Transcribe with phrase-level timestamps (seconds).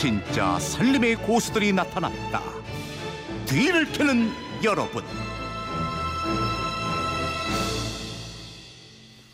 [0.00, 2.40] 진짜 살림의 고수들이 나타났다.
[3.44, 4.30] 뒤를 캐는
[4.64, 5.04] 여러분.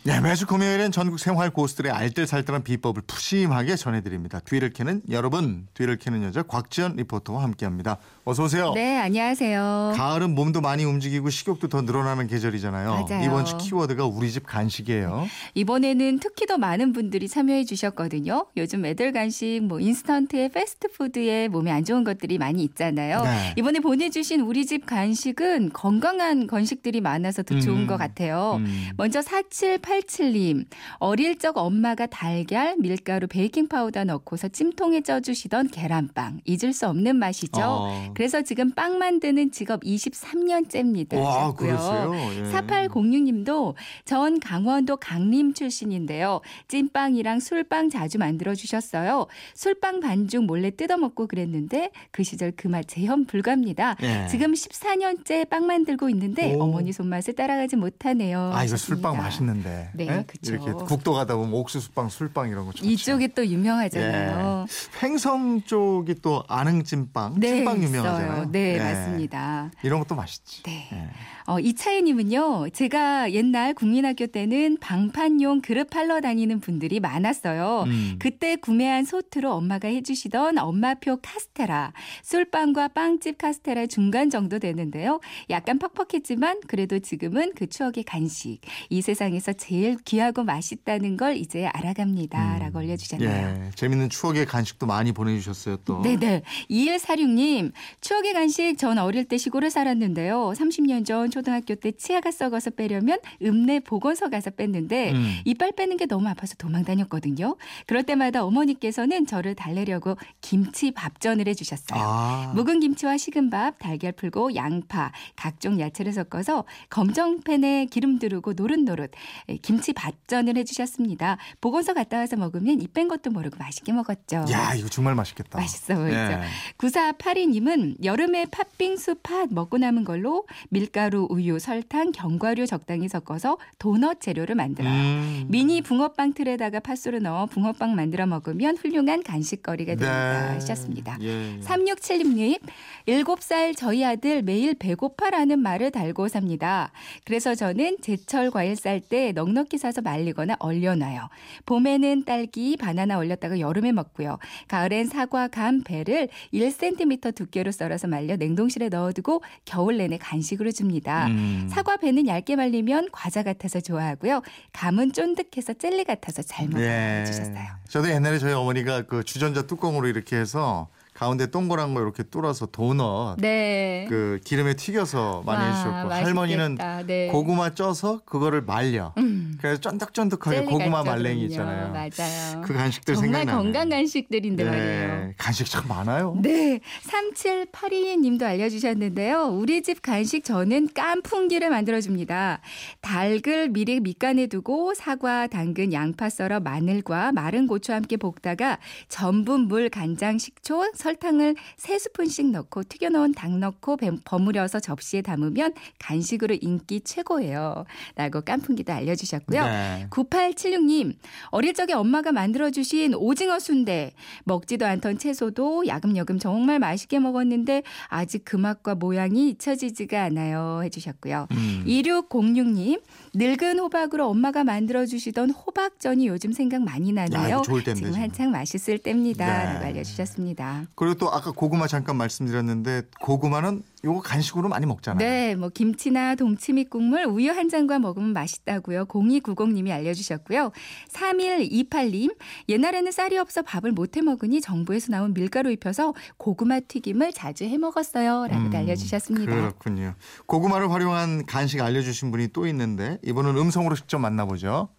[0.03, 4.41] 네, 매주 금요일엔 전국 생활 고수들의 알뜰살뜰한 비법을 푸짐하게 전해드립니다.
[4.41, 7.97] 뒤를 캐는 여러분, 뒤를 캐는 여자 곽지연 리포터와 함께합니다.
[8.29, 8.73] 어서 오세요.
[8.73, 9.93] 네, 안녕하세요.
[9.95, 13.05] 가을은 몸도 많이 움직이고 식욕도 더 늘어나는 계절이잖아요.
[13.07, 13.23] 맞아요.
[13.23, 15.25] 이번 주 키워드가 우리 집 간식이에요.
[15.55, 18.47] 이번에는 특히 더 많은 분들이 참여해 주셨거든요.
[18.57, 23.23] 요즘 애들 간식, 뭐 인스턴트에 패스트푸드에 몸에 안 좋은 것들이 많이 있잖아요.
[23.23, 23.53] 네.
[23.55, 27.87] 이번에 보내주신 우리 집 간식은 건강한 간식들이 많아서 더 좋은 음.
[27.87, 28.55] 것 같아요.
[28.59, 28.89] 음.
[28.97, 30.65] 먼저 4787님.
[30.97, 36.41] 어릴 적 엄마가 달걀, 밀가루, 베이킹 파우더 넣고서 찜통에 쪄주시던 계란빵.
[36.43, 37.61] 잊을 수 없는 맛이죠.
[37.61, 38.13] 어.
[38.17, 41.19] 그래서 지금 빵 만드는 직업 23년째입니다.
[41.21, 42.15] 와, 그랬어요.
[42.15, 42.51] 예.
[42.51, 46.41] 4806님도 전 강원도 강릉 출신인데요.
[46.67, 49.27] 찐빵이랑 술빵 자주 만들어 주셨어요.
[49.53, 53.97] 술빵 반죽 몰래 뜯어 먹고 그랬는데 그 시절 그 맛 재현 불가입니다.
[54.01, 54.27] 예.
[54.31, 56.63] 지금 14년째 빵 만들고 있는데 오.
[56.63, 58.49] 어머니 손맛을 따라가지 못하네요.
[58.51, 58.77] 아, 이거.
[58.77, 59.91] 술빵 맛있는데.
[59.93, 60.23] 네, 예?
[60.25, 60.53] 그쵸.
[60.55, 62.89] 이렇게 국도 가다 보면 옥수수빵, 술빵 이런 거 좋죠.
[62.89, 64.65] 이쪽이 또 유명하잖아요.
[64.67, 65.05] 예.
[65.05, 67.83] 횡성 쪽이 또 안흥찐빵, 네, 찐빵.
[67.83, 68.51] 유명하 잖아요.
[68.51, 68.77] 네, 예.
[68.77, 69.71] 맞습니다.
[69.83, 70.63] 이런 것도 맛있지.
[70.63, 70.89] 네.
[70.91, 71.09] 예.
[71.45, 77.85] 어, 이차혜님은요, 제가 옛날 국민학교 때는 방판용 그릇 팔러 다니는 분들이 많았어요.
[77.87, 78.15] 음.
[78.19, 85.21] 그때 구매한 소트로 엄마가 해주시던 엄마표 카스테라, 술빵과 빵집 카스테라 중간 정도 되는데요.
[85.49, 88.59] 약간 퍽퍽했지만 그래도 지금은 그 추억의 간식.
[88.89, 92.59] 이 세상에서 제일 귀하고 맛있다는 걸 이제 알아갑니다.
[92.59, 93.29] 라고 올려주셨네요.
[93.29, 93.71] 예.
[93.75, 96.01] 재밌는 추억의 간식도 많이 보내주셨어요, 또.
[96.01, 96.43] 네네.
[96.69, 100.53] 2146님, 추억의 간식 전 어릴 때 시골에 살았는데요.
[100.55, 105.35] 30년 전 초등학교 때 치아가 썩어서 빼려면 읍내 보건소 가서 뺐는데 음.
[105.45, 107.55] 이빨 빼는 게 너무 아파서 도망 다녔거든요.
[107.85, 111.99] 그럴 때마다 어머니께서는 저를 달래려고 김치 밥전을 해주셨어요.
[111.99, 112.51] 아.
[112.55, 119.11] 묵은 김치와 식은 밥, 달걀 풀고 양파, 각종 야채를 섞어서 검정팬에 기름 두르고 노릇노릇
[119.49, 121.37] 에, 김치 밥전을 해주셨습니다.
[121.61, 124.45] 보건소 갔다 와서 먹으면 입뺀 것도 모르고 맛있게 먹었죠.
[124.51, 125.57] 야, 이거 정말 맛있겠다.
[125.57, 126.15] 맛있어 보이죠.
[126.15, 126.41] 예.
[126.77, 134.55] 9482님은 여름에 팥빙수 팥 먹고 남은 걸로 밀가루, 우유, 설탕, 견과류 적당히 섞어서 도넛 재료를
[134.55, 134.91] 만들어요.
[134.91, 135.45] 음.
[135.47, 140.47] 미니 붕어빵 틀에다가 팥수를 넣어 붕어빵 만들어 먹으면 훌륭한 간식거리가 됩니다.
[140.47, 140.53] 네.
[140.55, 141.17] 하셨습니다.
[141.21, 141.59] 예.
[141.61, 142.59] 3676님,
[143.07, 146.91] 7살 저희 아들 매일 배고파라는 말을 달고 삽니다.
[147.25, 151.29] 그래서 저는 제철 과일 쌀 때 넉넉히 사서 말리거나 얼려놔요.
[151.65, 154.37] 봄에는 딸기, 바나나 얼렸다가 여름에 먹고요.
[154.67, 161.27] 가을엔 사과, 감, 배를 1cm 두께로 썰어서 말려 냉동실에 넣어두고 겨울 내내 간식으로 줍니다.
[161.27, 161.67] 음.
[161.71, 164.41] 사과 배는 얇게 말리면 과자 같아서 좋아하고요.
[164.73, 166.85] 감은 쫀득해서 젤리 같아서 잘 먹어요.
[166.85, 167.23] 예.
[167.25, 167.65] 주셨어요.
[167.87, 173.39] 저도 옛날에 저희 어머니가 그 주전자 뚜껑으로 이렇게 해서 가운데 동그란 거 이렇게 뚫어서 도넛
[173.39, 174.05] 네.
[174.07, 176.25] 그 기름에 튀겨서 많이 와, 해주셨고 맛있겠다.
[176.25, 177.27] 할머니는 네.
[177.29, 179.13] 고구마 쪄서 그거를 말려.
[179.17, 179.46] 음.
[179.59, 181.45] 그래서 쫀득쫀득하게 고구마 말랭이.
[181.45, 181.91] 있잖아요.
[181.91, 182.61] 맞아요.
[182.63, 183.51] 그 간식들 정말 생각나네.
[183.63, 185.33] 건강 간식들인데 예, 말이에요.
[185.37, 186.37] 간식 참 많아요.
[186.41, 189.45] 네, 3782님도 알려주셨는데요.
[189.45, 192.61] 우리 집 간식 저는 깐풍기를 만들어줍니다.
[193.01, 198.79] 닭을 미리 밑간에 두고 사과, 당근, 양파 썰어 마늘과 마른 고추와 함께 볶다가
[199.09, 206.57] 전분, 물, 간장, 식초, 설탕을 3스푼씩 넣고 튀겨놓은 닭 넣고 뱀- 버무려서 접시에 담으면 간식으로
[206.61, 207.85] 인기 최고예요.
[208.15, 209.63] 라고 깐풍기도 알려주셨고 요.
[209.63, 210.07] 네.
[210.09, 211.15] 9876님,
[211.51, 214.11] 어릴 적에 엄마가 만들어주신 오징어 순대.
[214.43, 220.81] 먹지도 않던 채소도 야금야금 정말 맛있게 먹었는데 아직 그 맛과 모양이 잊혀지지가 않아요.
[220.83, 221.47] 해주셨고요.
[221.51, 221.83] 음.
[221.87, 223.01] 2606님,
[223.35, 227.47] 늙은 호박으로 엄마가 만들어주시던 호박전이 요즘 생각 많이 나네요.
[227.47, 228.21] 이거 좋을 때인데, 지금 지금.
[228.23, 229.79] 한창 맛있을 때입니다.
[229.79, 229.85] 네.
[229.87, 230.87] 알려주셨습니다.
[230.95, 235.17] 그리고 또 아까 고구마 잠깐 말씀드렸는데 고구마는 요거 간식으로 많이 먹잖아요.
[235.17, 239.05] 네, 뭐 김치나 동치미 국물 우유 한 잔과 먹으면 맛있다고요.
[239.05, 240.71] 0290님이 알려주셨고요.
[241.09, 242.35] 3128님,
[242.69, 248.47] 옛날에는 쌀이 없어 밥을 못해 먹으니 정부에서 나온 밀가루 입혀서 고구마 튀김을 자주 해 먹었어요.
[248.47, 249.53] 라고 음, 알려주셨습니다.
[249.53, 250.13] 그렇군요.
[250.45, 254.89] 고구마를 활용한 간식 알려주신 분이 또 있는데 이분은 음성으로 직접 만나보죠.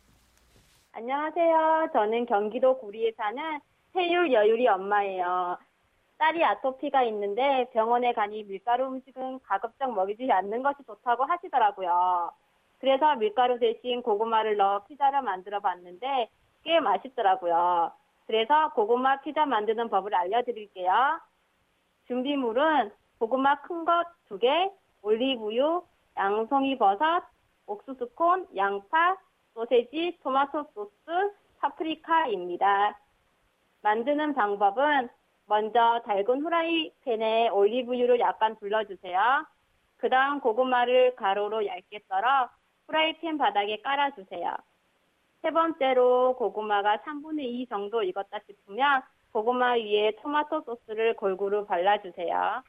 [0.92, 1.88] 안녕하세요.
[1.92, 3.40] 저는 경기도 구리에 사는
[3.92, 5.56] 세율 여율이 엄마예요.
[6.18, 12.30] 딸이 아토피가 있는데 병원에 가니 밀가루 음식은 가급적 먹이지 않는 것이 좋다고 하시더라고요.
[12.80, 16.28] 그래서 밀가루 대신 고구마를 넣어 피자를 만들어 봤는데
[16.64, 17.92] 꽤 맛있더라고요.
[18.26, 21.20] 그래서 고구마 피자 만드는 법을 알려드릴게요.
[22.06, 24.70] 준비물은 고구마 큰 것 두 개,
[25.02, 25.82] 올리브유,
[26.16, 27.22] 양송이 버섯,
[27.66, 29.16] 옥수수콘, 양파,
[29.54, 30.92] 소세지, 토마토 소스,
[31.60, 32.98] 파프리카입니다.
[33.82, 35.08] 만드는 방법은
[35.48, 39.46] 먼저 달군 후라이팬에 올리브유를 약간 둘러주세요.
[39.96, 42.50] 그 다음 고구마를 가로로 얇게 썰어
[42.86, 44.54] 후라이팬 바닥에 깔아주세요.
[45.40, 49.02] 세 번째로 고구마가 3분의 2 정도 익었다 싶으면
[49.32, 52.62] 고구마 위에 토마토 소스를 골고루 발라주세요.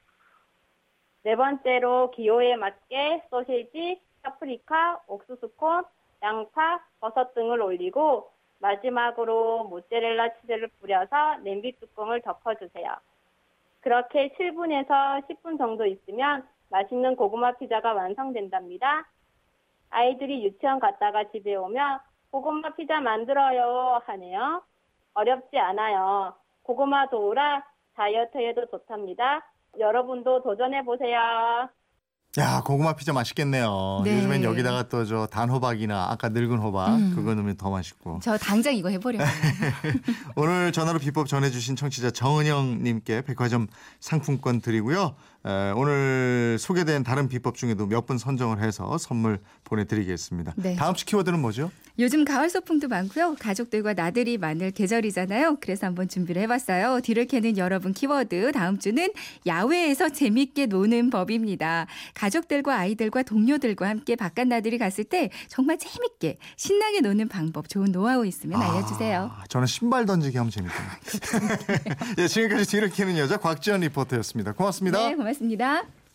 [1.23, 5.83] 네 번째로 기호에 맞게 소시지, 파프리카, 옥수수콘,
[6.21, 12.95] 양파, 버섯 등을 올리고 마지막으로 모짜렐라 치즈를 뿌려서 냄비 뚜껑을 덮어주세요.
[13.81, 19.07] 그렇게 7분에서 10분 정도 있으면 맛있는 고구마 피자가 완성된답니다.
[19.89, 21.99] 아이들이 유치원 갔다가 집에 오면
[22.31, 24.63] 고구마 피자 만들어요 하네요.
[25.13, 26.35] 어렵지 않아요.
[26.63, 27.65] 고구마 도우라
[27.95, 29.45] 다이어트에도 좋답니다.
[29.77, 31.69] 여러분도 도전해 보세요.
[32.37, 34.01] 야 고구마 피자 맛있겠네요.
[34.05, 34.17] 네.
[34.17, 37.13] 요즘엔 여기다가 또 저 단호박이나 아까 늙은 호박 음.
[37.15, 38.19] 그거 넣으면 더 맛있고.
[38.21, 39.25] 저 당장 이거 해버려요.
[40.35, 43.65] 오늘 전화로 비법 전해주신 청취자 정은영님께 백화점
[43.99, 45.15] 상품권 드리고요.
[45.45, 50.53] 에, 오늘 소개된 다른 비법 중에도 몇 분 선정을 해서 선물 보내드리겠습니다.
[50.57, 50.75] 네.
[50.75, 51.71] 다음 주 키워드는 뭐죠?
[51.97, 53.35] 요즘 가을 소풍도 많고요.
[53.39, 55.57] 가족들과 나들이 많을 계절이잖아요.
[55.61, 57.01] 그래서 한번 준비를 해봤어요.
[57.01, 59.09] 뒤를 캐는 여러분 키워드 다음 주는
[59.45, 61.87] 야외에서 재밌게 노는 법입니다.
[62.19, 68.25] 가족들과 아이들과 동료들과 함께 바깥 나들이 갔을 때 정말 재밌게 신나게 노는 방법 좋은 노하우
[68.25, 69.31] 있으면 알려주세요.
[69.33, 70.91] 아, 저는 신발 던지기 하면 재밌겠네요.
[72.19, 74.51] 예, 지금까지 뒤를 캐는 여자 곽지연 리포터였습니다.
[74.51, 74.97] 고맙습니다.
[74.97, 75.83] 네, 고맙습니다.